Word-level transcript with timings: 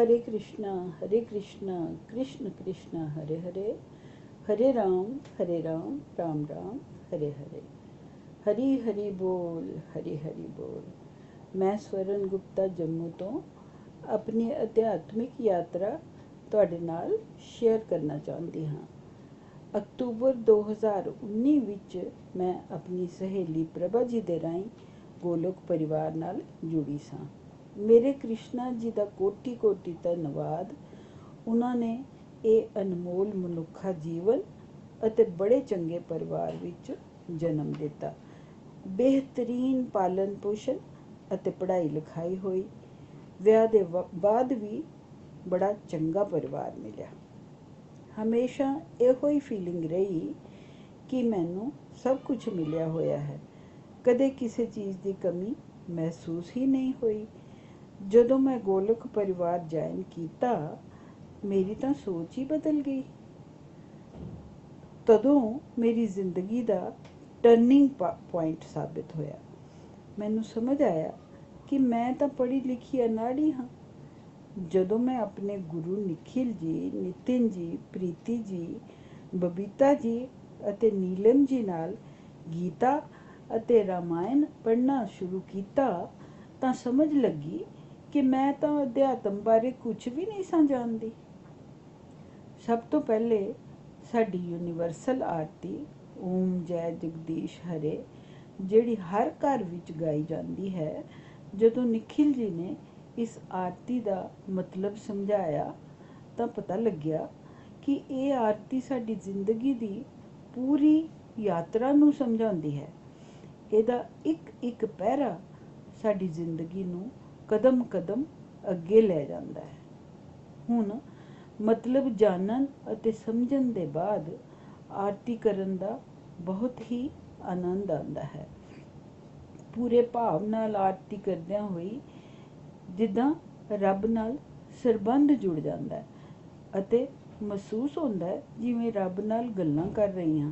हरे 0.00 0.18
कृष्णा 0.18 0.72
हरे 1.00 1.20
कृष्णा 1.20 1.78
कृष्ण 2.10 2.48
कृष्ण 2.58 3.06
हरे 3.16 3.38
हरे 3.38 3.70
हरे 4.48 4.72
राम 4.72 5.04
हरे 5.38 5.60
राम 5.62 5.98
राम 6.18 6.44
राम 6.46 6.78
हरे 7.12 7.30
हरे 7.30 7.62
ਹਰੀ 8.46 8.80
ਹਰੀ 8.80 9.10
ਬੋਲ 9.10 9.70
ਹਰੀ 9.94 10.16
ਹਰੀ 10.16 10.46
ਬੋਲ 10.56 10.82
ਮੈਂ 11.56 11.76
ਸਵਰਨ 11.76 12.26
ਗੁਪਤਾ 12.26 12.66
ਜੰਮੂ 12.66 13.10
ਤੋਂ 13.18 13.40
ਆਪਣੀ 14.08 14.50
ਅਧਿਆਤਮਿਕ 14.62 15.40
ਯਾਤਰਾ 15.40 15.98
ਤੁਹਾਡੇ 16.50 16.78
ਨਾਲ 16.78 17.16
ਸ਼ੇਅਰ 17.38 17.78
ਕਰਨਾ 17.90 18.18
ਚਾਹੁੰਦੀ 18.18 18.66
ਹਾਂ 18.66 18.84
ਅਕਤੂਬਰ 19.74 20.36
2019 20.50 21.58
ਵਿੱਚ 21.60 21.98
ਮੈਂ 22.36 22.54
ਆਪਣੀ 22.72 23.06
ਸਹੇਲੀ 23.18 23.64
ਪ੍ਰਭਾ 23.74 24.02
ਜੀ 24.02 24.20
ਦੇ 24.20 24.40
ਰਾਹੀਂ 24.40 24.64
ਗੋਲੋਕ 25.22 25.56
ਪਰਿਵਾਰ 25.68 26.14
ਨਾਲ 26.14 26.40
ਜੁੜੀ 26.64 26.98
ਸਾਂ 26.98 27.26
ਮੇਰੇ 27.77 28.13
ਕ੍ਰਿਸ਼ਨਾ 28.13 28.71
ਜੀ 28.71 28.91
ਦਾ 28.91 29.05
ਕੋਟੀ 29.05 29.55
ਕੋਟੀ 29.55 29.95
ਧੰਨਵਾਦ। 30.03 30.73
ਉਹਨਾਂ 31.47 31.75
ਨੇ 31.75 32.03
ਇਹ 32.45 32.81
ਅਨਮੋਲ 32.81 33.33
ਮਨੁੱਖਾ 33.33 33.91
ਜੀਵਨ 33.91 34.41
ਅਤੇ 35.07 35.23
ਬੜੇ 35.23 35.59
ਚੰਗੇ 35.59 35.99
ਪਰਿਵਾਰ 35.99 36.55
ਵਿੱਚ 36.55 36.91
ਜਨਮ 37.37 37.71
ਦਿੱਤਾ। 37.71 38.13
ਬਿਹਤਰੀਨ 38.87 39.83
ਪਾਲਣ 39.83 40.33
ਪੋਸ਼ਣ 40.33 40.77
ਅਤੇ 41.33 41.51
ਪੜ੍ਹਾਈ 41.51 41.89
ਲਿਖਾਈ 41.89 42.37
ਹੋਈ। 42.37 42.63
ਵਿਆਹ 43.41 43.67
ਦੇ 43.67 43.83
ਬਾਅਦ 44.15 44.53
ਵੀ 44.53 44.83
ਬੜਾ 45.47 45.73
ਚੰਗਾ 45.89 46.23
ਪਰਿਵਾਰ 46.23 46.71
ਮਿਲਿਆ। 46.77 47.07
ਹਮੇਸ਼ਾ 48.23 48.81
ਇਹੋ 49.01 49.29
ਹੀ 49.29 49.39
ਫੀਲਿੰਗ 49.39 49.85
ਰਹੀ 49.85 50.33
ਕਿ 51.09 51.23
ਮੈਨੂੰ 51.23 51.71
ਸਭ 52.03 52.17
ਕੁਝ 52.17 52.49
ਮਿਲਿਆ 52.49 52.87
ਹੋਇਆ 52.87 53.17
ਹੈ। 53.17 53.39
ਕਦੇ 54.03 54.29
ਕਿਸੇ 54.29 54.65
ਚੀਜ਼ 54.65 54.97
ਦੀ 54.97 55.13
ਕਮੀ 55.13 55.55
ਮਹਿਸੂਸ 55.89 56.51
ਹੀ 56.57 56.65
ਨਹੀਂ 56.65 56.93
ਹੋਈ। 57.03 57.25
ਜਦੋਂ 58.07 58.39
ਮੈਂ 58.39 58.59
ਗੋਲਕ 58.59 59.07
ਪਰਿਵਾਰ 59.07 59.59
ਜੁਆਇਨ 59.59 60.03
ਕੀਤਾ, 60.11 60.77
ਮੇਰੀ 61.45 61.75
ਤਾਂ 61.75 61.93
ਸੋਚ 61.93 62.37
ਹੀ 62.37 62.45
ਬਦਲ 62.45 62.81
ਗਈ। 62.81 63.03
ਤਦੋਂ 65.07 65.59
ਮੇਰੀ 65.79 66.07
ਜ਼ਿੰਦਗੀ 66.07 66.61
ਦਾ 66.61 66.93
ਟਰਨਿੰਗ 67.43 67.89
ਪੁਆਇੰਟ 68.31 68.63
ਸਾਬਿਤ 68.73 69.15
ਹੋਇਆ। 69.15 69.37
ਮੈਨੂੰ 70.19 70.43
ਸਮਝ 70.43 70.81
ਆਇਆ 70.81 71.13
ਕਿ 71.67 71.77
ਮੈਂ 71.77 72.13
ਤਾਂ 72.13 72.27
ਪੜ੍ਹੀ 72.27 72.61
ਲਿਖੀ 72.61 73.05
ਅਨਾੜੀ 73.05 73.53
ਹਾਂ। 73.53 73.67
ਜਦੋਂ 74.69 74.99
ਮੈਂ 74.99 75.19
ਆਪਣੇ 75.19 75.57
ਗੁਰੂ 75.57 75.95
ਨikhil 75.95 76.53
ਜੀ, 76.53 76.91
ਨਿਤਿਨ 76.95 77.49
ਜੀ, 77.49 77.77
ਪ੍ਰੀਤੀ 77.93 78.37
ਜੀ, 78.37 78.79
ਬਬੀਤਾ 79.35 79.93
ਜੀ 79.93 80.27
ਅਤੇ 80.69 80.91
ਨੀਲਮ 80.91 81.45
ਜੀ 81.45 81.63
ਨਾਲ 81.63 81.95
ਗੀਤਾ 82.53 83.01
ਅਤੇ 83.55 83.87
ਰਾਮਾਇਣ 83.87 84.45
ਪੜ੍ਹਨਾ 84.63 85.05
ਸ਼ੁਰੂ 85.05 85.41
ਕੀਤਾ, 85.47 86.11
ਤਾਂ 86.61 86.73
ਸਮਝ 86.73 87.13
ਲੱਗੀ 87.13 87.65
ਕਿ 88.11 88.21
ਮੈਂ 88.21 88.53
ਤਾਂ 88.53 88.83
ਅਧਿਆਤਮ 88.83 89.39
ਬਾਰੇ 89.41 89.71
ਕੁਝ 89.71 90.09
ਵੀ 90.09 90.25
ਨਹੀਂ 90.25 90.43
ਸਾਂ 90.43 90.63
ਜਾਣਦੀ 90.63 91.11
ਸਭ 92.67 92.79
ਤੋਂ 92.79 93.01
ਪਹਿਲੇ 93.01 93.53
ਸਾਡੀ 94.11 94.37
ਯੂਨੀਵਰਸਲ 94.37 95.23
ਆਰਤੀ 95.23 95.85
ਓਮ, 96.21 96.63
ਜੈ, 96.63 96.91
ਜਗਦੀਸ਼, 96.91 97.59
ਹਰੇ, 97.61 98.03
ਜਿਹੜੀ 98.61 98.95
ਹਰ 98.95 99.29
ਘਰ 99.29 99.63
ਵਿੱਚ 99.63 99.91
ਗਾਈ 99.91 100.23
ਜਾਂਦੀ 100.23 100.75
ਹੈ, 100.75 101.03
ਜਦੋਂ 101.55 101.83
ਨikhil 101.83 102.33
ਜੀ 102.33 102.49
ਨੇ 102.49 102.75
ਇਸ 103.17 103.39
ਆਰਤੀ 103.51 103.99
ਦਾ 103.99 104.31
ਮਤਲਬ 104.49 104.95
ਸਮਝਾਇਆ, 104.95 105.73
ਤਾਂ 106.37 106.47
ਪਤਾ 106.47 106.75
ਲੱਗਿਆ 106.75 107.27
ਕਿ 107.81 108.01
ਇਹ 108.11 108.33
ਆਰਤੀ 108.33 108.81
ਸਾਡੀ 108.81 109.15
ਜ਼ਿੰਦਗੀ 109.15 109.73
ਦੀ 109.73 110.03
ਪੂਰੀ 110.55 111.09
ਯਾਤਰਾ 111.39 111.91
ਨੂੰ 111.91 112.13
ਸਮਝਾਉਂਦੀ 112.13 112.79
ਹੈ। 112.79 112.87
ਇਹਦਾ 113.73 114.09
ਇੱਕ 114.25 114.51
ਇੱਕ 114.63 114.85
ਪਹਿਰਾ 114.85 115.39
ਸਾਡੀ 116.01 116.27
ਜ਼ਿੰਦਗੀ 116.27 116.83
ਨੂੰ 116.83 117.09
ਕਦਮ 117.51 117.83
ਕਦਮ 117.83 118.23
ਅੱਗੇ 118.63 119.01
ਲੈ 119.01 119.23
ਜਾਂਦਾ 119.25 119.61
ਹੈ। 119.61 119.77
ਹੁਣ 120.69 120.91
ਮਤਲਬ 121.61 122.07
ਜਾਣਨ 122.15 122.65
ਅਤੇ 122.91 123.11
ਸਮਝਣ 123.11 123.71
ਦੇ 123.71 123.85
ਬਾਅਦ 123.85 124.29
ਆਰਤੀ 124.97 125.35
ਕਰਨ 125.37 125.75
ਦਾ 125.77 125.99
ਬਹੁਤ 126.41 126.81
ਹੀ 126.91 127.09
ਆਨੰਦ 127.43 127.91
ਆਉਂਦਾ 127.91 128.21
ਹੈ। 128.35 128.47
ਪੂਰੇ 129.73 130.01
ਭਾਵ 130.01 130.45
ਨਾਲ 130.47 130.75
ਆਰਤੀ 130.75 131.17
ਕਰਦਿਆਂ 131.17 131.61
ਹੋਈ 131.61 131.99
ਜਿੱਦਾਂ 132.97 133.33
ਰੱਬ 133.71 134.05
ਨਾਲ 134.05 134.37
ਸਰਬੰਧ 134.83 135.31
ਜੁੜ 135.31 135.59
ਜਾਂਦਾ 135.59 135.95
ਹੈ 135.95 136.05
ਅਤੇ 136.79 137.07
ਮਹਿਸੂਸ 137.43 137.97
ਹੁੰਦਾ 137.97 138.25
ਹੈ 138.25 138.41
ਜਿਵੇਂ 138.59 138.91
ਰੱਬ 138.91 139.19
ਨਾਲ 139.19 139.47
ਗੱਲਾਂ 139.49 139.87
ਕਰ 139.87 140.09
ਰਹੀ 140.09 140.39
ਹਾਂ 140.41 140.51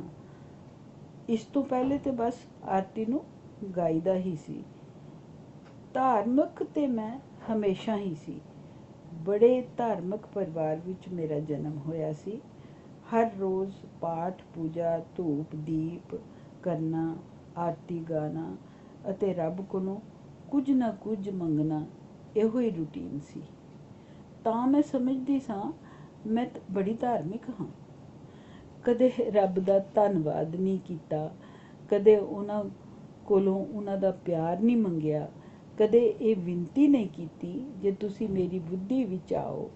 ਇਸ 1.28 1.44
ਤੋਂ 1.44 1.62
ਪਹਿਲੇ 1.64 1.98
ਤੇ 1.98 2.10
ਬਸ 2.10 2.46
ਆਰਤੀ 2.68 3.06
ਨੂੰ 3.06 3.20
ਗਾਈਦਾ 3.76 4.14
ਹੀ 4.14 4.36
ਸੀ। 4.36 4.62
ਧਾਰਮਿਕ 5.94 6.62
ਤੇ 6.62 6.86
ਮੈਂ 6.86 7.18
ਹਮੇਸ਼ਾ 7.52 7.96
ਹੀ 7.96 8.14
ਸੀ। 8.14 8.40
ਬੜੇ 9.14 9.64
ਧਾਰਮਿਕ 9.76 10.26
ਪਰਿਵਾਰ 10.26 10.76
ਵਿੱਚ 10.76 11.08
ਮੇਰਾ 11.08 11.38
ਜਨਮ 11.38 11.78
ਹੋਇਆ 11.78 12.12
ਸੀ। 12.12 12.40
ਹਰ 13.14 13.30
ਰੋਜ਼ 13.40 13.74
ਪਾਠ, 14.00 14.42
ਪੂਜਾ, 14.54 15.04
ਧੂਪ, 15.16 15.56
ਦੀਪ, 15.56 16.16
ਕਰਨਾ, 16.62 17.16
ਆਰਤੀ 17.56 17.98
ਗਾਣਾ 18.10 18.56
ਅਤੇ 19.10 19.34
ਰੱਬ 19.34 19.64
ਕੋਲੋਂ 19.64 20.00
ਕੁਝ 20.50 20.70
ਨਾ 20.70 20.90
ਕੁਝ 20.90 21.30
ਮੰਗਣਾ 21.30 21.86
ਇਹੋ 22.36 22.60
ਹੀ 22.60 22.70
ਰੁਟੀਨ 22.70 23.20
ਸੀ। 23.20 23.42
ਤਾਂ 24.44 24.66
ਮੈਂ 24.66 24.82
ਸਮਝਦੀ 24.82 25.40
ਸਾਂ, 25.40 25.72
ਮੈਂ 26.26 26.46
ਬੜੀ 26.72 26.94
ਧਾਰਮਿਕ 26.94 27.50
ਹਾਂ। 27.60 27.66
ਕਦੇ 28.84 29.12
ਰੱਬ 29.18 29.58
ਦਾ 29.58 29.78
ਧੰਨਵਾਦ 29.78 30.56
ਨਹੀਂ 30.56 30.78
ਕੀਤਾ, 30.78 31.30
ਕਦੇ 31.90 32.16
ਉਹਨਾਂ 32.16 32.64
ਕੋਲੋਂ 33.26 33.66
ਉਹਨਾਂ 33.66 33.98
ਦਾ 33.98 34.10
ਪਿਆਰ 34.10 34.60
ਨਹੀਂ 34.60 34.76
ਮੰਗਿਆ 34.76 35.28
ਕਦੇ 35.80 35.98
ਇਹ 36.20 36.36
ਵਿੰਤੀ 36.36 36.86
ਨਹੀਂ 36.88 37.08
ਕੀਤੀ 37.08 37.52
ਜੇ 37.82 37.90
ਤੁਸੀਂ 37.92 38.28
ਮੇਰੀ 38.28 38.58
ਬੁੱਧੀ 38.60 39.02
ਵਿੱਚ 39.04 39.32
ਆਓ, 39.34 39.68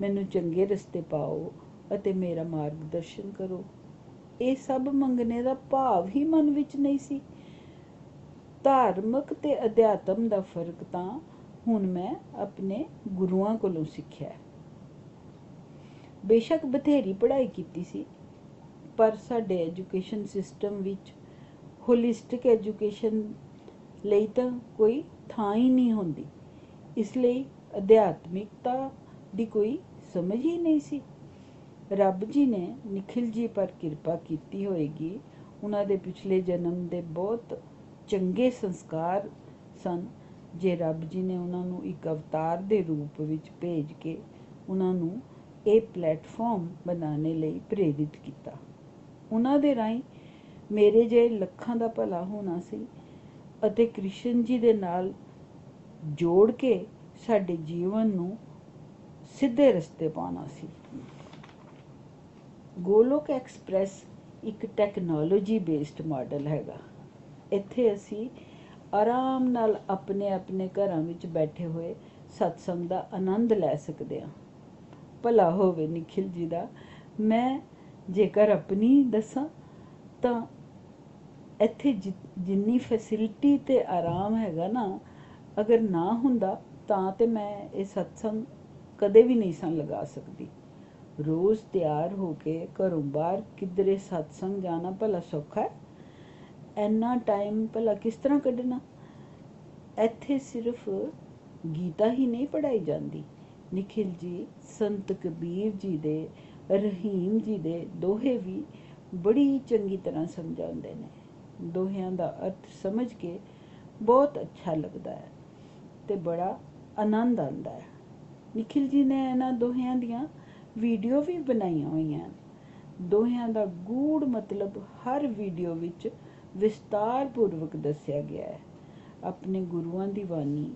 ਮੈਨੂੰ 0.00 0.24
ਚੰਗੇ 0.26 0.66
ਰਸਤੇ 0.66 1.00
ਪਾਓ 1.00 1.50
ਅਤੇ 1.94 2.12
ਮੇਰਾ 2.12 2.42
ਮਾਰਗਦਰਸ਼ਨ 2.44 3.30
ਕਰੋ। 3.30 3.62
ਇਹ 4.40 4.56
ਸਭ 4.56 4.88
ਮੰਗਣੇ 4.94 5.42
ਦਾ 5.42 5.54
ਭਾਵ 5.70 6.08
ਹੀ 6.08 6.24
ਮਨ 6.24 6.50
ਵਿੱਚ 6.50 6.76
ਨਹੀਂ 6.76 6.98
ਸੀ। 6.98 7.20
ਧਾਰਮਿਕ 8.64 9.32
ਤੇ 9.34 9.54
ਅਧਿਆਤਮ 9.64 10.28
ਦਾ 10.28 10.40
ਫ਼ਰਕ 10.52 10.82
ਤਾਂ 10.92 11.08
ਹੁਣ 11.68 11.86
ਮੈਂ 11.86 12.14
ਆਪਣੇ 12.36 12.84
ਗੁਰੂਆਂ 13.08 13.56
ਕੋਲੋਂ 13.58 13.84
ਸਿੱਖਿਆ 13.86 14.30
ਬੇਸ਼ੱਕ 16.24 16.66
ਬਥੇਰੀ 16.66 17.12
ਪੜ੍ਹਾਈ 17.12 17.46
ਕੀਤੀ 17.46 17.84
ਸੀ, 17.84 18.04
ਪਰ 18.96 19.16
ਸਾਡੇ 19.28 19.62
ਐਜੂਕੇਸ਼ਨ 19.62 20.24
ਸਿਸਟਮ 20.26 20.82
ਵਿੱਚ 20.82 21.12
ਹੋਲਿਸਟਿਕ 21.88 22.46
ਐਜੂਕੇਸ਼ਨ 22.46 23.22
ਲਈ 24.06 24.26
ਤਾਂ 24.26 24.50
ਕੋਈ 24.78 25.02
ਥਾਂ 25.28 25.54
ਹੀ 25.54 25.68
ਨਹੀਂ 25.70 25.92
ਹੁੰਦੀ। 25.92 26.24
ਇਸ 26.96 27.16
ਲਈ 27.16 27.44
ਅਧਿਆਤਮਿਕਤਾ 27.78 28.90
ਦੀ 29.36 29.46
ਕੋਈ 29.46 29.78
ਸਮਝ 30.14 30.44
ਹੀ 30.44 30.58
ਨਹੀਂ 30.58 30.80
ਸੀ। 30.80 31.00
ਰੱਬ 31.92 32.24
ਜੀ 32.24 32.46
ਨੇ 32.46 32.76
ਨikhil 32.86 33.30
ਜੀ 33.30 33.46
ਪਰ 33.46 33.66
ਕਿਰਪਾ 33.80 34.16
ਕੀਤੀ 34.16 34.66
ਹੋਏਗੀ। 34.66 35.18
ਉਹਨਾਂ 35.64 35.84
ਦੇ 35.84 35.96
ਪਿਛਲੇ 35.96 36.40
ਜਨਮ 36.40 36.86
ਦੇ 36.86 37.00
ਬਹੁਤ 37.00 37.58
ਚੰਗੇ 38.08 38.50
ਸੰਸਕਾਰ 38.50 39.28
ਸਨ। 39.84 40.06
ਜੇ 40.56 40.76
ਰੱਬ 40.76 41.00
ਜੀ 41.00 41.22
ਨੇ 41.22 41.36
ਉਹਨਾਂ 41.38 41.64
ਨੂੰ 41.64 41.84
ਇੱਕ 41.86 42.08
ਅਵਤਾਰ 42.08 42.58
ਦੇ 42.58 42.82
ਰੂਪ 42.82 43.20
ਵਿੱਚ 43.20 43.50
ਭੇਜ 43.60 43.92
ਕੇ 43.92 44.18
ਉਹਨਾਂ 44.68 44.94
ਨੂੰ 44.94 45.22
ਇਹ 45.66 45.80
ਪਲੇਟਫਾਰਮ 45.94 46.68
ਬਣਾਉਣੇ 46.86 47.34
ਲਈ 47.34 47.60
ਪ੍ਰੇਰਿਤ 47.70 48.16
ਕੀਤਾ। 48.24 48.52
ਉਹਨਾਂ 49.32 49.58
ਦੇ 49.58 49.74
ਰਾਹੀਂ 49.74 50.02
ਮੇਰੇ 50.72 51.04
ਜੇ 51.04 51.28
ਲੱਖਾਂ 51.28 51.76
ਦਾ 51.76 51.88
ਭਲਾ 51.88 52.24
ਹੋਣਾ 52.24 52.60
ਸੀ। 52.60 52.86
ਅਤੇ 53.66 53.86
ਕ੍ਰਿਸ਼ਨ 53.86 54.42
ਜੀ 54.42 54.58
ਦੇ 54.58 54.72
ਨਾਲ 54.72 55.12
ਜੋੜ 56.04 56.50
ਕੇ 56.52 56.86
ਸਾਡੇ 57.26 57.56
ਜੀਵਨ 57.56 58.06
ਨੂੰ 58.06 58.38
ਸਿੱਧੇ 59.40 59.72
ਰਸਤੇ 59.72 60.08
ਪਾਉਣਾ 60.08 60.46
ਸੀ। 60.46 60.68
ਗੋਲੋਕ 62.78 63.30
ਐਕਸਪ੍ਰੈਸ 63.30 64.04
ਇੱਕ 64.44 64.66
ਟੈਕਨੋਲੋਜੀ 64.66 65.58
ਬੇਸਡ 65.58 66.06
ਮਾਡਲ 66.06 66.46
ਹੈਗਾ। 66.46 66.76
ਇੱਥੇ 67.52 67.94
ਅਸੀਂ 67.94 68.30
ਆਰਾਮ 68.94 69.48
ਨਾਲ 69.48 69.80
ਆਪਣੇ 69.90 70.30
ਆਪਣੇ 70.30 70.68
ਘਰਾਂ 70.68 71.02
ਵਿੱਚ 71.02 71.26
ਬੈਠੇ 71.26 71.66
ਹੋਏ 71.66 71.94
ਸਤਸੰਗ 72.30 72.88
ਦਾ 72.88 73.08
ਆਨੰਦ 73.12 73.52
ਲੈ 73.52 73.76
ਸਕਦੇ 73.76 74.20
ਹਾਂ। 74.20 74.28
ਭਲਾ 75.22 75.50
ਹੋਵੇ, 75.50 75.86
ਨikhil 75.86 76.28
ਜੀ 76.28 76.46
ਦਾ। 76.46 76.68
ਮੈਂ 77.20 77.60
ਜੇਕਰ 78.10 78.48
ਆਪਣੀ 78.48 79.02
ਦੱਸਾਂ 79.02 79.48
ਤਾਂ 80.22 80.46
ਇੱਥੇ 81.60 81.92
ਜਿੰਨੀ 82.38 82.78
ਫੈਸਿਲਿਟੀ 82.78 83.58
ਤੇ 83.58 83.82
ਆਰਾਮ 83.82 84.36
ਹੈਗਾ 84.36 84.68
ਨਾ, 84.68 84.98
ਅਗਰ 85.60 85.80
ਨਾ 85.80 86.12
ਹੁੰਦਾ 86.14 86.60
ਤਾਂ 86.88 87.12
ਤੇ 87.12 87.26
ਮੈਂ 87.26 87.68
ਇਹ 87.74 87.84
ਸਤਸੰਗ 87.84 88.44
ਕਦੇ 88.98 89.22
ਵੀ 89.22 89.34
ਨਹੀਂ 89.34 89.52
ਸਾਂ 89.52 89.70
ਲਗਾ 89.70 90.04
ਸਕਦੀ। 90.04 90.46
ਰੋਜ਼ 91.20 91.60
ਤਿਆਰ 91.72 92.12
ਹੋ 92.12 92.36
ਕੇ 92.44 92.68
ਘਰੋਂ 92.80 93.02
ਬਾਹਰ 93.02 93.42
ਕਿਧਰੇ 93.56 93.96
ਸਤਸੰਗ 93.96 94.62
ਜਾਣਾ 94.62 94.90
ਭਲਾ 94.90 95.20
ਸੌਖਾ 95.20 95.60
ਹੈ? 95.60 95.70
ਐਨਾ 96.76 97.16
ਟਾਈਮ 97.16 97.66
ਭਲਾ 97.66 97.94
ਕਿਸ 97.94 98.14
ਤਰ੍ਹਾਂ 98.14 98.40
ਕੱਢਣਾ? 98.40 98.80
ਇੱਥੇ 99.98 100.38
ਸਿਰਫ 100.38 100.88
ਗੀਤਾ 101.76 102.12
ਹੀ 102.12 102.26
ਨਹੀਂ 102.26 102.46
ਪੜਾਈ 102.46 102.78
ਜਾਂਦੀ। 102.78 103.22
ਨikhil 103.74 104.10
ਜੀ 104.20 104.46
ਸੰਤ 104.78 105.12
ਕਬੀਰ 105.12 105.72
ਜੀ 105.72 105.96
ਦੇ, 105.96 106.28
ਰਹੀਮ 106.70 107.38
ਜੀ 107.38 107.58
ਦੇ 107.58 107.86
ਦੋਹੇ 107.96 108.38
ਵੀ 108.38 108.62
ਬੜੀ 109.14 109.58
ਚੰਗੀ 109.58 109.96
ਤਰ੍ਹਾਂ 109.96 110.26
ਸਮਝਾਉਂਦੇ 110.26 110.94
ਨੇ। 110.94 111.08
ਦੋਹਿਆਂ 111.62 112.12
ਦਾ 112.12 112.36
ਅਰਥ 112.46 112.66
ਸਮਝ 112.82 113.12
ਕੇ 113.12 113.38
ਬਹੁਤ 114.02 114.38
ਅੱਛਾ 114.38 114.74
ਲੱਗਦਾ 114.74 115.10
ਹੈ 115.10 115.28
ਤੇ 116.08 116.16
ਬੜਾ 116.16 116.58
ਆਨੰਦ 116.98 117.40
ਆਉਂਦਾ 117.40 117.70
ਹੈ। 117.70 117.82
ਨikhil 118.56 118.88
ਜੀ 118.88 119.04
ਨੇ 119.04 119.30
ਇਹਨਾਂ 119.30 119.52
ਦੋਹਿਆਂ 119.52 119.96
ਦੀਆਂ 119.96 120.26
ਵੀਡੀਓ 120.78 121.20
ਵੀ 121.22 121.38
ਬਣਾਈਆਂ 121.38 121.88
ਹੋਈਆਂ 121.88 122.28
ਦੋਹਿਆਂ 123.00 123.48
ਦਾ 123.48 123.64
ਗੂੜ 123.66 124.24
ਮਤਲਬ 124.24 124.78
ਹਰ 124.78 125.26
ਵੀਡੀਓ 125.26 125.74
ਵਿੱਚ 125.74 126.08
ਵਿਸਤਾਰ 126.56 127.26
ਪੂਰਵਕ 127.26 127.76
ਦੱਸਿਆ 127.76 128.20
ਗਿਆ 128.20 128.46
ਹੈ। 128.46 128.58
ਆਪਣੇ 129.24 129.60
ਗੁਰੂਆਂ 129.60 130.08
ਦੀ 130.08 130.24
ਬਾਣੀ 130.24 130.72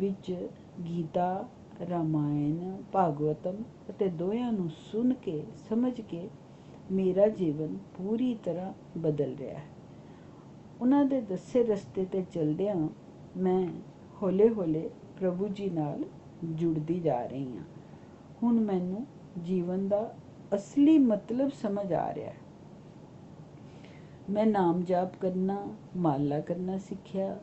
ਵਿੱਚ 0.00 0.48
ਗੀਤਾ, 0.88 1.44
ਰਾਮਾਇਣ, 1.90 2.76
ਭਾਗਵਤਮ 2.92 3.56
ਅਤੇ 3.90 4.08
ਦੋਹਾਂ 4.08 4.52
ਨੂੰ 4.52 4.70
ਸੁਣ 4.70 5.12
ਕੇ, 5.12 5.44
ਸਮਝ 5.68 6.00
ਕੇ 6.00 6.28
ਮੇਰਾ 6.92 7.28
ਜੀਵਨ 7.28 7.76
ਪੂਰੀ 7.96 8.34
ਤਰ੍ਹਾਂ 8.44 8.72
ਬਦਲ 8.98 9.34
ਰਿਹਾ 9.38 9.58
ਹੈ। 9.58 9.64
ਉਹਨਾਂ 10.82 11.04
ਦੇ 11.04 11.20
ਦੱਸੇ 11.20 11.62
ਰਸਤੇ 11.62 12.04
ਤੇ 12.04 12.24
ਚੱਲਦਿਆਂ 12.32 12.88
ਮੈਂ 13.36 13.68
ਹੌਲੇ-ਹੌਲੇ 14.22 14.90
ਪ੍ਰਭੂ 15.20 15.48
ਜੀ 15.48 15.70
ਨਾਲ 15.70 16.04
ਜੁੜਦੀ 16.44 17.00
ਜਾ 17.00 17.26
ਰਹੀ 17.26 17.56
ਹਾਂ। 17.56 17.64
ਹੁਣ 18.42 18.60
ਮੈਨੂੰ 18.60 19.06
ਜੀਵਨ 19.42 19.88
ਦਾ 19.88 20.14
ਅਸਲੀ 20.54 20.98
ਮਤਲਬ 20.98 21.50
ਸਮਝ 21.50 21.92
ਆ 21.92 22.14
ਰਿਹਾ 22.14 22.30
ਹੈ। 22.30 22.36
ਮੈਂ 24.30 24.46
ਨਾਮ 24.46 24.82
ਜਾਪ 24.82 25.16
ਕਰਨਾ, 25.20 25.66
ਮਾਲਾ 25.96 26.40
ਕਰਨਾ 26.40 26.78
ਸਿੱਖਿਆ, 26.78 27.38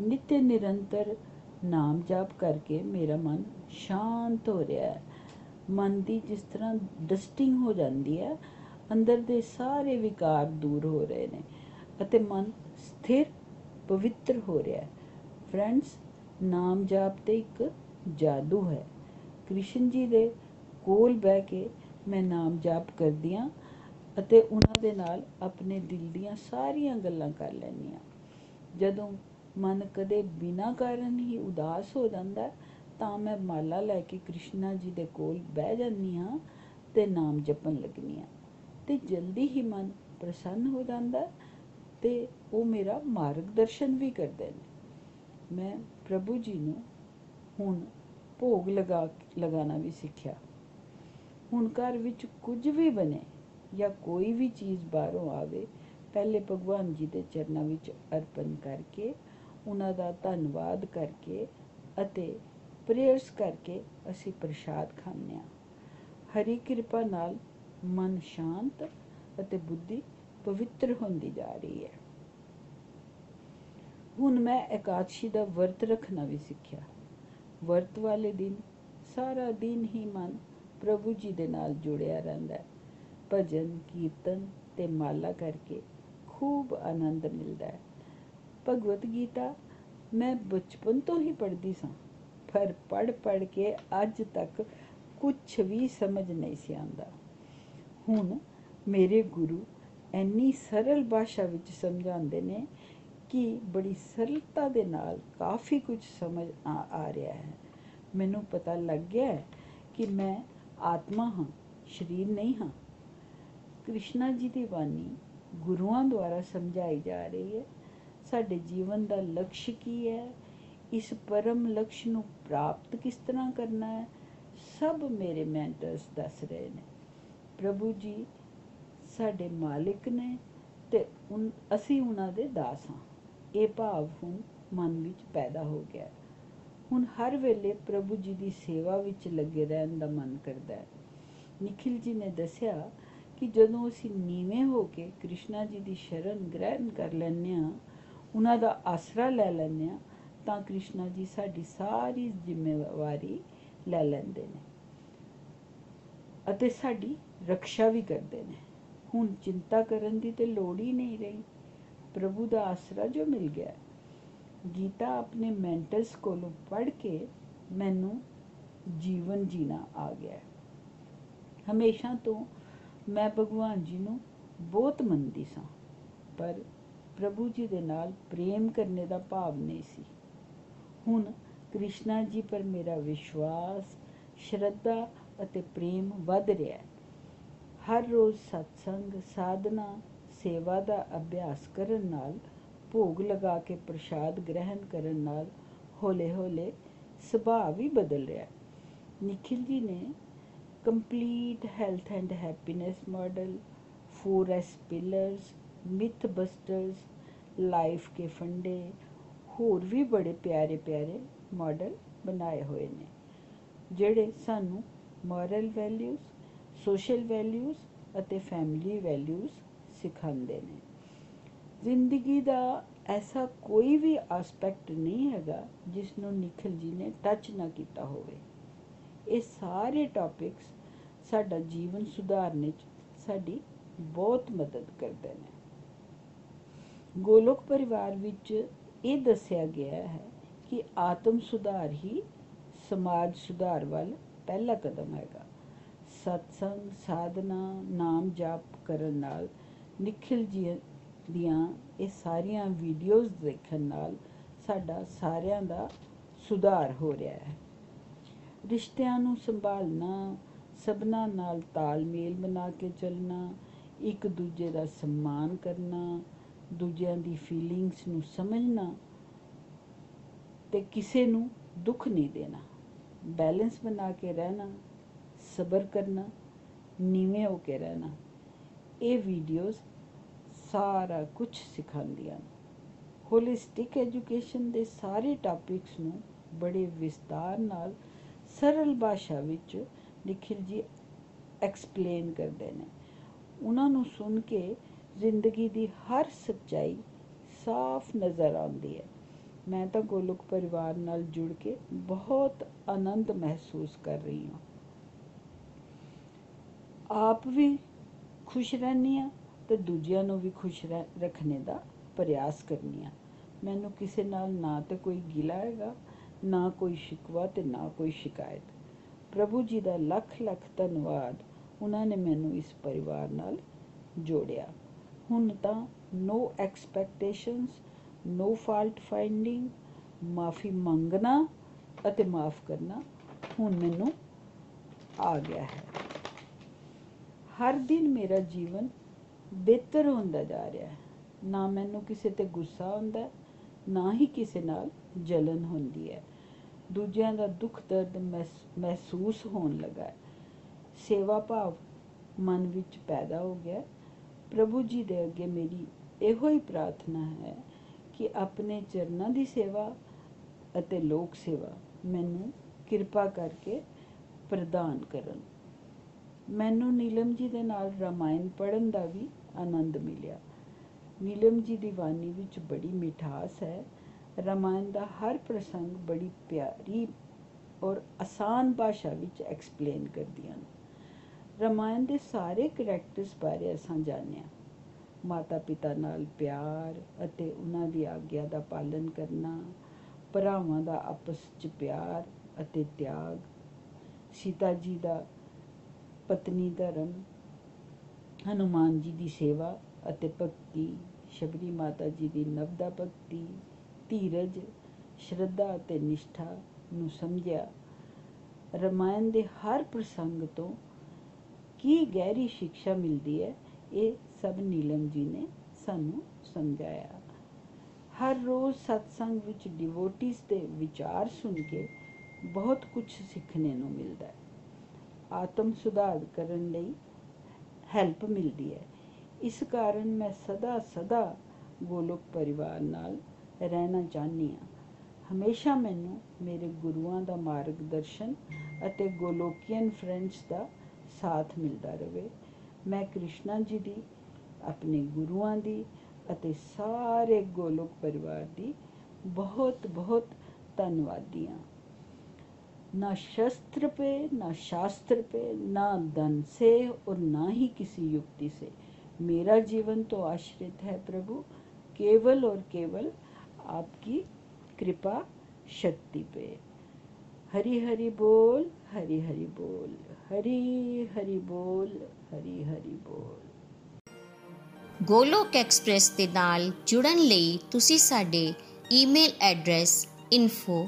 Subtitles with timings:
[0.00, 1.16] ਨਿਤ ਨਿਰੰਤਰ
[1.64, 5.02] ਨਾਮ ਜਾਪ ਕਰਕੇ ਮੇਰਾ ਮਨ ਸ਼ਾਂਤ ਹੋ ਰਿਹਾ ਹੈ।
[5.70, 8.36] ਮਨ ਦੀ ਜਿਸ ਤਰ੍ਹਾਂ ਡਸਟਿੰਗ ਹੋ ਜਾਂਦੀ ਹੈ,
[8.92, 11.40] ਅੰਦਰ ਦੇ ਸਾਰੇ ਵਿਕਾਰ ਦੂਰ ਹੋ ਰਹੇ ਨੇ
[12.02, 13.26] ਅਤੇ ਮਨ ਸਥਿਰ,
[13.88, 14.88] ਪਵਿੱਤਰ ਹੋ ਰਿਹਾ ਹੈ।
[15.52, 15.96] ਫਰੈਂਡਸ,
[16.42, 17.70] ਨਾਮ ਜਾਪ ਤੇ ਇੱਕ
[18.16, 18.84] ਜਾਦੂ ਹੈ।
[19.48, 20.28] ਕ੍ਰਿਸ਼ਨ ਜੀ ਦੇ
[20.84, 21.68] ਕੋਲ ਬਹਿ ਕੇ
[22.08, 23.48] ਮੈਂ ਨਾਮ ਜਾਪ ਕਰਦੀ ਹਾਂ
[24.16, 28.00] ਅਤੇ ਉਹਨਾਂ ਦੇ ਨਾਲ ਆਪਣੇ ਦਿਲ ਦੀਆਂ ਸਾਰੀਆਂ ਗੱਲਾਂ ਕਰ ਲੈਂਦੀ ਹਾਂ।
[28.78, 29.10] ਜਦੋਂ
[29.58, 32.50] ਮਨ ਕਦੇ ਬਿਨਾਂ ਕਾਰਨ ਹੀ ਉਦਾਸ ਹੋ ਜਾਂਦਾ
[32.98, 36.38] ਤਾਂ ਮੈਂ ਮਾਲਾ ਲੈ ਕੇ ਕ੍ਰਿਸ਼ਨਾ ਜੀ ਦੇ ਕੋਲ ਬਹਿ ਜਾਂਦੀ ਹਾਂ
[36.94, 38.24] ਤੇ ਨਾਮ ਜਪਣ ਲੱਗਨੀ ਆ
[38.88, 39.90] ਤੇ ਜਲਦੀ ਹੀ ਮਨ
[40.20, 41.26] ਪ੍ਰਸੰਨ ਹੋ ਜਾਂਦਾ
[42.02, 45.76] ਤੇ ਉਹ ਮੇਰਾ ਮਾਰਗਦਰਸ਼ਨ ਵੀ ਕਰਦੇ ਨੇ। ਮੈਂ
[46.08, 46.82] ਪ੍ਰਭੂ ਜੀ ਨੂੰ
[47.60, 47.80] ਹੁਣ
[48.38, 49.08] ਭੋਗ ਲਗਾ
[49.38, 50.34] ਲਗਾਣਾ ਵੀ ਸਿੱਖਿਆ।
[51.52, 53.20] ਹੁਣ ਘਰ ਵਿੱਚ ਕੁਝ ਵੀ ਬਣੇ
[53.74, 55.66] ਜਾਂ ਕੋਈ ਵੀ ਚੀਜ਼ ਬਾਹਰੋਂ ਆਵੇ,
[56.12, 59.14] ਪਹਿਲੇ ਭਗਵਾਨ ਜੀ ਦੇ ਚਰਨਾਂ ਵਿੱਚ ਅਰਪਣ ਕਰਕੇ,
[59.66, 61.46] ਉਹਨਾਂ ਦਾ ਧੰਨਵਾਦ ਕਰਕੇ
[62.02, 62.38] ਅਤੇ
[62.86, 65.42] ਪ੍ਰੇਅਰਸ ਕਰਕੇ ਅਸੀਂ ਪ੍ਰਸ਼ਾਦ ਖਾਂਦੇ ਹਾਂ।
[66.34, 67.36] ਹਰੀ ਕਿਰਪਾ ਨਾਲ
[67.84, 68.88] ਮਨ ਸ਼ਾਂਤ
[69.40, 70.02] ਅਤੇ ਬੁੱਧੀ
[70.44, 71.90] ਪਵਿੱਤਰ ਹੁੰਦੀ ਜਾ ਰਹੀ ਹੈ।
[74.18, 76.80] ਹੁਣ ਮੈਂ ਇਕਾਦਸ਼ੀ ਦਾ ਵਰਤ ਰੱਖਣਾ ਵੀ ਸਿੱਖਿਆ।
[77.64, 78.54] ਵਰਤ ਵਾਲੇ ਦਿਨ
[79.14, 80.36] ਸਾਰਾ ਦਿਨ ਹੀ ਮਨ
[80.80, 82.64] ਪ੍ਰਭੂ ਜੀ ਦੇ ਨਾਲ ਜੁੜਿਆ ਰਹਿੰਦਾ ਹੈ।
[83.32, 84.46] ਭਜਨ, ਕੀਰਤਨ
[84.76, 85.80] ਤੇ ਮਾਲਾ ਕਰਕੇ
[86.28, 87.78] ਖੂਬ ਆਨੰਦ ਮਿਲਦਾ ਹੈ।
[88.68, 89.54] ਭਗਵਤ ਗੀਤਾ
[90.14, 91.90] ਮੈਂ ਬਚਪਨ ਤੋਂ ਹੀ ਪੜ੍ਹਦੀ ਸਾਂ,
[92.52, 94.64] ਪਰ ਪੜ ਪੜ ਕੇ ਅੱਜ ਤੱਕ
[95.20, 97.06] ਕੁਝ ਵੀ ਸਮਝ ਨਹੀਂ ਸੀ ਆਂਦਾ
[98.08, 98.38] ਹੁਣ
[98.88, 99.64] ਮੇਰੇ ਗੁਰੂ
[100.14, 102.66] ਐਨੀ ਸਰਲ ਭਾਸ਼ਾ ਵਿੱਚ ਸਮਝਾਉਂਦੇ ਨੇ
[103.28, 107.52] ਕਿ ਬੜੀ ਸਰਲਤਾ ਦੇ ਨਾਲ ਕਾਫੀ ਕੁਝ ਸਮਝ ਆ ਆ ਰਿਹਾ ਹੈ।
[108.16, 109.36] ਮੈਨੂੰ ਪਤਾ ਲੱਗ ਗਿਆ
[109.94, 110.36] ਕਿ ਮੈਂ
[110.80, 111.44] ਆਤਮਾ ਹਾਂ,
[111.86, 112.68] ਸਰੀਰ ਨਹੀਂ ਹਾਂ।
[113.86, 115.16] ਕ੍ਰਿਸ਼ਨਾ ਜੀ ਦੀ ਬਾਣੀ
[115.54, 117.64] ਗੁਰੂਆਂ ਦੁਆਰਾ ਸਮਝਾਈ ਜਾ ਰਹੀ ਹੈ,
[118.30, 120.32] ਸਾਡੇ ਜੀਵਨ ਦਾ ਲਕਸ਼ ਕੀ ਹੈ,
[120.92, 124.08] ਇਸ ਪਰਮ ਲਕਸ਼ ਨੂੰ ਪ੍ਰਾਪਤ ਕਿਸ ਤਰ੍ਹਾਂ ਕਰਨਾ ਹੈ,
[124.80, 126.82] ਸਭ ਮੇਰੇ ਮੈਂਟਰਸ ਦੱਸ ਰਹੇ ਨੇ।
[127.58, 128.26] ਪ੍ਰਭੂ ਜੀ
[129.16, 130.36] ਸਾਡੇ ਮਾਲਿਕ ਨੇ
[130.92, 131.04] ਤੇ
[131.74, 132.98] ਅਸੀਂ ਉਹਨਾਂ ਦੇ ਦਾਸ ਹਾਂ।
[133.54, 134.36] ਇਹ ਭਾਵ ਹੁਣ
[134.74, 136.08] ਮਨ ਵਿੱਚ ਪੈਦਾ ਹੋ ਗਿਆ
[136.92, 140.86] ਹੁਣ ਹਰ ਵੇਲੇ ਪ੍ਰਭੂ ਜੀ ਦੀ ਸੇਵਾ ਵਿੱਚ ਲੱਗੇ ਰਹਿਣ ਦਾ ਮਨ ਕਰਦਾ ਹੈ।
[141.62, 142.90] ਨikhil ਜੀ ਨੇ ਦੱਸਿਆ
[143.36, 147.70] ਕਿ ਜਦੋਂ ਅਸੀਂ ਨੀਵੇਂ ਹੋ ਕੇ ਕ੍ਰਿਸ਼ਨਾ ਜੀ ਦੀ ਸ਼ਰਨ ਗ੍ਰਹਿਣ ਕਰ ਲੈਂਦੇ ਆ
[148.34, 149.98] ਉਹਨਾਂ ਦਾ ਆਸਰਾ ਲੈ ਲੈਂਦੇ ਆ
[150.46, 153.38] ਤਾਂ ਕ੍ਰਿਸ਼ਨਾ ਜੀ ਸਾਡੀ ਸਾਰੀ ਜ਼ਿੰਮੇਵਾਰੀ
[153.88, 154.60] ਲੈ ਲੈਂਦੇ ਨੇ
[156.50, 157.16] ਅਤੇ ਸਾਡੀ
[157.48, 158.56] ਰੱਖਿਆ ਵੀ ਕਰਦੇ ਨੇ।
[159.14, 161.42] ਹੁਣ ਚਿੰਤਾ ਕਰਨ ਦੀ ਤੇ ਲੋੜ ਹੀ ਨਹੀਂ ਰਹੀ।
[162.14, 163.72] ਪ੍ਰਭੂ ਦਾ ਆਸਰਾ ਜੋ ਮਿਲ ਗਿਆ।
[164.76, 167.26] ਗੀਤਾ ਆਪਣੇ ਮੈਂਟਰਸ ਕੋਲੋਂ ਪੜ੍ਹ ਕੇ
[167.72, 168.20] ਮੈਨੂੰ
[168.98, 170.38] ਜੀਵਨ ਜੀਣਾ ਆ ਗਿਆ।
[171.72, 172.44] ਹਮੇਸ਼ਾ ਤੋਂ
[173.08, 174.18] ਮੈਂ ਭਗਵਾਨ ਜੀ ਨੂੰ
[174.60, 175.64] ਬਹੁਤ ਮੰਨਦੀ ਸਾਂ,
[176.38, 176.60] ਪਰ
[177.16, 180.04] ਪ੍ਰਭੂ ਜੀ ਦੇ ਨਾਲ ਪ੍ਰੇਮ ਕਰਨੇ ਦਾ ਭਾਵ ਨਹੀਂ ਸੀ।
[181.08, 181.22] ਹੁਣ
[181.72, 183.96] ਕ੍ਰਿਸ਼ਨਾ ਜੀ ਪਰ ਮੇਰਾ ਵਿਸ਼ਵਾਸ,
[184.38, 185.08] ਸ਼ਰਧਾ
[185.42, 186.84] ਅਤੇ ਪ੍ਰੇਮ ਵੱਧ ਰਿਹਾ ਹੈ।
[187.80, 189.86] ਹਰ ਰੋਜ਼ ਸਤਸੰਗ, ਸਾਧਨਾ,
[190.42, 192.32] ਸੇਵਾ ਦਾ ਅਭਿਆਸ ਕਰਨ ਨਾਲ,
[192.92, 195.46] ਭੋਗ ਲਗਾ ਕੇ ਪ੍ਰਸ਼ਾਦ ਗ੍ਰਹਿਣ ਕਰਨ ਨਾਲ
[196.02, 196.72] ਹੌਲੇ-ਹੌਲੇ
[197.22, 198.48] ਸੁਭਾਅ ਵੀ ਬਦਲ ਰਿਹਾ ਹੈ।
[199.24, 200.00] ਨikhil ji ਨੇ
[200.84, 203.56] complete health and happiness model
[204.18, 205.52] 4S pillars
[205.88, 207.04] myth busters
[207.60, 208.80] life ਕੇ ਫੰਡੇ
[209.50, 211.20] ਹੋਰ ਵੀ ਬੜੇ ਪਿਆਰੇ ਪਿਆਰੇ
[211.54, 211.94] ਮਾਡਲ
[212.26, 213.06] ਬਣਾਏ ਹੋਏ ਨੇ,
[213.92, 214.82] ਜਿਹੜੇ ਸਾਨੂੰ
[215.26, 216.18] ਮੋਰਲ ਵੈਲਿਊਜ਼
[216.84, 217.76] ਸੋਸ਼ਲ ਵੈਲਿਊਜ਼
[218.18, 219.50] ਅਤੇ ਫੈਮਿਲੀ ਵੈਲਿਊਜ਼
[220.02, 220.78] ਸਿਖਾਉਂਦੇ ਨੇ।
[221.84, 227.68] ਜ਼ਿੰਦਗੀ ਦਾ ਐਸਾ ਕੋਈ ਵੀ ਐਸਪੈਕਟ ਨਹੀਂ ਹੈਗਾ ਜਿਸ ਨੂੰ ਨikhil ji ਨੇ ਟੱਚ ਨਾ
[227.68, 228.36] ਕੀਤਾ ਹੋਵੇ।
[229.28, 230.70] ਇਹ ਸਾਰੇ ਟੌਪਿਕਸ
[231.30, 232.84] ਸਾਡਾ ਜੀਵਨ ਸੁਧਾਰਨੇ 'ਚ
[233.26, 233.60] ਸਾਡੀ
[234.00, 235.50] ਬਹੁਤ ਮਦਦ ਕਰਦੇ ਨੇ।
[237.18, 238.68] ਗੋਲੋਕ ਪਰਿਵਾਰ ਵਿੱਚ
[239.04, 240.24] ਇਹ ਦੱਸਿਆ ਗਿਆ ਹੈ
[240.70, 242.22] ਕਿ ਆਤਮ ਸੁਧਾਰ ਹੀ
[242.90, 244.14] ਸਮਾਜ ਸੁਧਾਰ ਵੱਲ
[244.46, 245.49] ਪਹਿਲਾ ਕਦਮ ਹੈਗਾ।
[246.24, 249.48] ਸਤਸੰਗ, ਸਾਧਨਾ, ਨਾਮ ਜਾਪ ਕਰਨ ਨਾਲ
[250.02, 250.76] ਨikhil ji
[251.30, 251.68] ਦੀਆਂ
[252.00, 254.16] ਇਹ ਸਾਰੀਆਂ ਵੀਡੀਓਜ਼ ਦੇਖਣ ਨਾਲ
[254.66, 255.88] ਸਾਡਾ ਸਾਰਿਆਂ ਦਾ
[256.48, 257.56] ਸੁਧਾਰ ਹੋ ਰਿਹਾ ਹੈ।
[258.70, 260.36] ਰਿਸ਼ਤਿਆਂ ਨੂੰ ਸੰਭਾਲਣਾ,
[260.86, 263.52] ਸਭਨਾ ਨਾਲ ਤਾਲਮੇਲ ਬਣਾ ਕੇ ਚੱਲਣਾ,
[264.00, 266.20] ਇੱਕ ਦੂਜੇ ਦਾ ਸਨਮਾਨ ਕਰਨਾ,
[266.72, 268.94] ਦੂਜਿਆਂ ਦੀ ਫੀਲਿੰਗਸ ਨੂੰ ਸਮਝਣਾ
[270.72, 272.58] ਤੇ ਕਿਸੇ ਨੂੰ ਦੁੱਖ ਨਹੀਂ ਦੇਣਾ।
[273.24, 274.70] ਬੈਲੈਂਸ ਬਣਾ ਕੇ ਰਹਿਣਾ
[275.56, 276.24] ਸਬਰ ਕਰਨਾ,
[277.00, 278.10] ਨੀਵੇਂ ਹੋ ਕੇ ਰਹਿਣਾ।
[279.02, 279.76] ਇਹ ਵੀਡੀਓਜ਼
[280.72, 282.58] ਸਾਰਾ ਕੁਝ ਸਿਖਾਉਂਦੀਆਂ ਨੇ।
[283.32, 286.20] ਹੋਲਿਸਟਿਕ ਐਜੂਕੇਸ਼ਨ ਦੇ ਸਾਰੇ ਟਾਪਿਕਸ ਨੂੰ
[286.54, 287.94] ਬੜੇ ਵਿਸਤਾਰ ਨਾਲ,
[288.60, 289.84] ਸਰਲ ਭਾਸ਼ਾ ਵਿੱਚ
[290.26, 290.82] ਨikhil ji
[291.62, 292.84] ਐਕਸਪਲੇਨ ਕਰਦੇ ਨੇ।
[293.62, 294.76] ਉਹਨਾਂ ਨੂੰ ਸੁਣ ਕੇ
[295.18, 296.96] ਜ਼ਿੰਦਗੀ ਦੀ ਹਰ ਸੱਚਾਈ
[297.64, 299.04] ਸਾਫ਼ ਨਜ਼ਰ ਆਉਂਦੀ ਹੈ।
[299.68, 304.58] ਮੈਂ ਤਾਂ ਗੋਲੁਕ ਪਰਿਵਾਰ ਨਾਲ ਜੁੜ ਕੇ ਬਹੁਤ ਆਨੰਦ ਮਹਿਸੂਸ ਕਰ ਰਹੀ ਹਾਂ।
[307.10, 307.76] ਆਪ ਵੀ
[308.46, 309.28] ਖੁਸ਼ ਰਹਿੰਦੀ ਆ
[309.68, 310.84] ਤੇ ਦੂਜਿਆਂ ਨੂੰ ਵੀ ਖੁਸ਼
[311.20, 311.78] ਰੱਖਣੇ ਦਾ
[312.16, 313.10] ਪ੍ਰਯਾਸ ਕਰਨੀ ਆ
[313.64, 315.94] ਮੈਨੂੰ ਕਿਸੇ ਨਾਲ ਨਾ ਤੇ ਕੋਈ ਗਿਲਾ ਹੈਗਾ,
[316.44, 318.62] ਨਾ ਕੋਈ ਸ਼ਿਕਵਾ ਤੇ ਨਾ ਕੋਈ ਸ਼ਿਕਾਇਤ।
[319.32, 321.42] ਪ੍ਰਭੂ ਜੀ ਦਾ ਲੱਖ ਲੱਖ ਧੰਨਵਾਦ।
[321.82, 323.56] ਉਹਨਾਂ ਨੇ ਮੈਨੂੰ ਇਸ ਪਰਿਵਾਰ ਨਾਲ
[324.18, 324.66] ਜੋੜਿਆ।
[325.30, 327.80] ਹੁਣ ਤਾਂ no expectations
[328.26, 329.68] no fault finding
[330.30, 331.46] ਮਾਫੀ ਮੰਗਣਾ
[332.08, 333.02] ਅਤੇ ਮਾਫ ਕਰਨਾ
[333.60, 334.12] ਹੁਣ ਮੈਨੂੰ
[335.20, 335.82] ਆ ਗਿਆ ਹੈ।
[337.60, 338.88] ਹਰ ਦਿਨ ਮੇਰਾ ਜੀਵਨ
[339.54, 340.96] ਬਿਹਤਰ ਹੁੰਦਾ ਜਾ ਰਿਹਾ ਹੈ।
[341.44, 343.28] ਨਾ ਮੈਨੂੰ ਕਿਸੇ ਤੇ ਗੁੱਸਾ ਹੁੰਦਾ,
[343.88, 344.90] ਨਾ ਹੀ ਕਿਸੇ ਨਾਲ
[345.22, 346.22] ਜਲਨ ਹੁੰਦੀ ਹੈ।
[346.92, 348.16] ਦੂਜਿਆਂ ਦਾ ਦੁੱਖ ਦਰਦ
[348.78, 350.14] ਮਹਿਸੂਸ ਹੋਣ ਲੱਗਾ ਹੈ।
[351.08, 351.74] ਸੇਵਾ ਭਾਵ
[352.40, 353.82] ਮਨ ਵਿੱਚ ਪੈਦਾ ਹੋ ਗਿਆ
[354.50, 355.86] ਪ੍ਰਭੂ ਜੀ ਦੇ ਅੱਗੇ ਮੇਰੀ
[356.22, 357.56] ਇਹੋ ਹੀ ਪ੍ਰਾਰਥਨਾ ਹੈ
[358.18, 359.92] ਕਿ ਆਪਣੇ ਚਰਨਾਂ ਦੀ ਸੇਵਾ
[360.78, 361.72] ਅਤੇ ਲੋਕ ਸੇਵਾ
[362.06, 362.52] ਮੈਨੂੰ
[362.88, 363.80] ਕਿਰਪਾ ਕਰਕੇ
[364.50, 365.40] ਪ੍ਰਦਾਨ ਕਰਨ।
[366.50, 370.38] ਮੈਨੂੰ ਨੀਲਮ ਜੀ ਦੇ ਨਾਲ ਰਾਮਾਇਣ ਪੜਨ ਦਾ ਵੀ ਆਨੰਦ ਮਿਲਿਆ।
[371.22, 373.84] ਨੀਲਮ ਜੀ ਦੀ ਬਾਣੀ ਵਿੱਚ ਬੜੀ ਮਿਠਾਸ ਹੈ।
[374.46, 377.06] ਰਾਮਾਇਣ ਦਾ ਹਰ ਪ੍ਰਸੰਗ ਬੜੀ ਪਿਆਰੀ
[377.82, 380.62] ਔਰ ਆਸਾਨ ਭਾਸ਼ਾ ਵਿੱਚ ਐਕਸਪਲੇਨ ਕਰਦੀਆਂ ਨੇ।
[381.60, 384.42] ਰਾਮਾਇਣ ਦੇ ਸਾਰੇ ਕੈਰੈਕਟਰਸ ਬਾਰੇ ਅਸਾਂ ਜਾਣਿਆ।
[385.26, 389.62] ਮਾਤਾ ਪਿਤਾ ਨਾਲ ਪਿਆਰ ਅਤੇ ਉਹਨਾਂ ਦੀ ਆਗਿਆ ਦਾ ਪਾਲਨ ਕਰਨਾ,
[390.32, 392.22] ਭਰਾਵਾਂ ਦਾ ਆਪਸ ਵਿੱਚ ਪਿਆਰ
[392.62, 393.38] ਅਤੇ ਤਿਆਗ,
[394.32, 395.24] ਸੀਤਾ ਜੀ ਦਾ
[396.30, 397.12] ਪਤਨੀ ਧਰਮ,
[398.48, 400.96] ਹਨੂਮਾਨ ਜੀ ਦੀ ਸੇਵਾ ਅਤੇ ਭਗਤੀ,
[401.30, 403.46] ਸ਼ਬਰੀ ਮਾਤਾ ਜੀ ਦੀ ਨਵਦਾ ਭਗਤੀ,
[404.08, 404.60] ਧੀਰਜ,
[405.18, 406.56] ਸ਼ਰਧਾ ਅਤੇ ਨਿਸ਼ਠਾ
[406.92, 407.66] ਨੂੰ ਸਮਝਿਆ।
[408.74, 410.72] ਰਮਾਇਣ ਦੇ ਹਰ ਪ੍ਰਸੰਗ ਤੋਂ
[411.78, 413.54] ਕੀ ਗਹਿਰੀ ਸਿੱਖਿਆ ਮਿਲਦੀ ਹੈ,
[413.92, 415.46] ਇਹ ਸਭ ਨੀਲਮ ਜੀ ਨੇ
[415.86, 417.20] ਸਾਨੂੰ ਸਮਝਾਇਆ।
[418.20, 421.88] ਹਰ ਰੋਜ਼ ਸਤਸੰਗ ਵਿੱਚ ਡਿਵੋਟਿਸ ਦੇ ਵਿਚਾਰ ਸੁਣ ਕੇ
[422.44, 424.34] ਬਹੁਤ ਕੁਝ ਸਿੱਖਣੇ ਨੂੰ ਮਿਲਦਾ ਹੈ।
[425.32, 426.94] ਆਤਮ ਸੁਧਾਰ ਕਰਨ ਲਈ
[427.94, 428.80] ਹੈਲਪ ਮਿਲਦੀ ਹੈ।
[429.40, 431.36] ਇਸ ਕਾਰਨ ਮੈਂ ਸਦਾ ਸਦਾ
[431.82, 433.16] ਗੋਲੋਕ ਪਰਿਵਾਰ ਨਾਲ
[433.62, 434.66] ਰਹਿਣਾ ਚਾਹਨੀ ਹਾਂ।
[435.32, 438.34] ਹਮੇਸ਼ਾ ਮੈਨੂੰ ਮੇਰੇ ਗੁਰੂਆਂ ਦਾ ਮਾਰਗਦਰਸ਼ਨ
[438.86, 440.68] ਅਤੇ ਗੋਲੋਕੀਅਨ ਫਰੈਂਡਸ ਦਾ
[441.20, 442.28] ਸਾਥ ਮਿਲਦਾ ਰਹੇ।
[442.86, 443.94] ਮੈਂ ਕ੍ਰਿਸ਼ਨਾ ਜੀ ਦੀ,
[444.62, 445.84] ਆਪਣੇ ਗੁਰੂਆਂ ਦੀ
[446.32, 448.74] ਅਤੇ ਸਾਰੇ ਗੋਲੋਕ ਪਰਿਵਾਰ ਦੀ
[449.26, 450.26] ਬਹੁਤ ਬਹੁਤ
[450.76, 451.58] ਧੰਨਵਾਦੀ ਹਾਂ।
[452.95, 455.41] ना शस्त्र पे ना शास्त्र पे
[455.73, 455.85] ना
[456.15, 456.71] धन से
[457.07, 458.69] और ना ही किसी युक्ति से
[459.21, 461.43] मेरा जीवन तो आश्रित है प्रभु
[461.97, 463.11] केवल और केवल
[463.69, 464.23] आपकी
[464.79, 465.19] कृपा
[465.81, 466.47] शक्ति पे
[467.53, 469.95] हरि हरि बोल हरि हरि बोल
[470.29, 471.99] हरि हरि बोल
[472.31, 473.43] हरि हरि बोल
[475.03, 478.53] ਗੋਲੋਕ ਐਕਸਪ੍ਰੈਸ ਦੇ ਨਾਲ ਜੁੜਨ ਲਈ ਤੁਸੀਂ ਸਾਡੇ
[478.91, 480.87] ਈਮੇਲ ਐਡਰੈਸ info@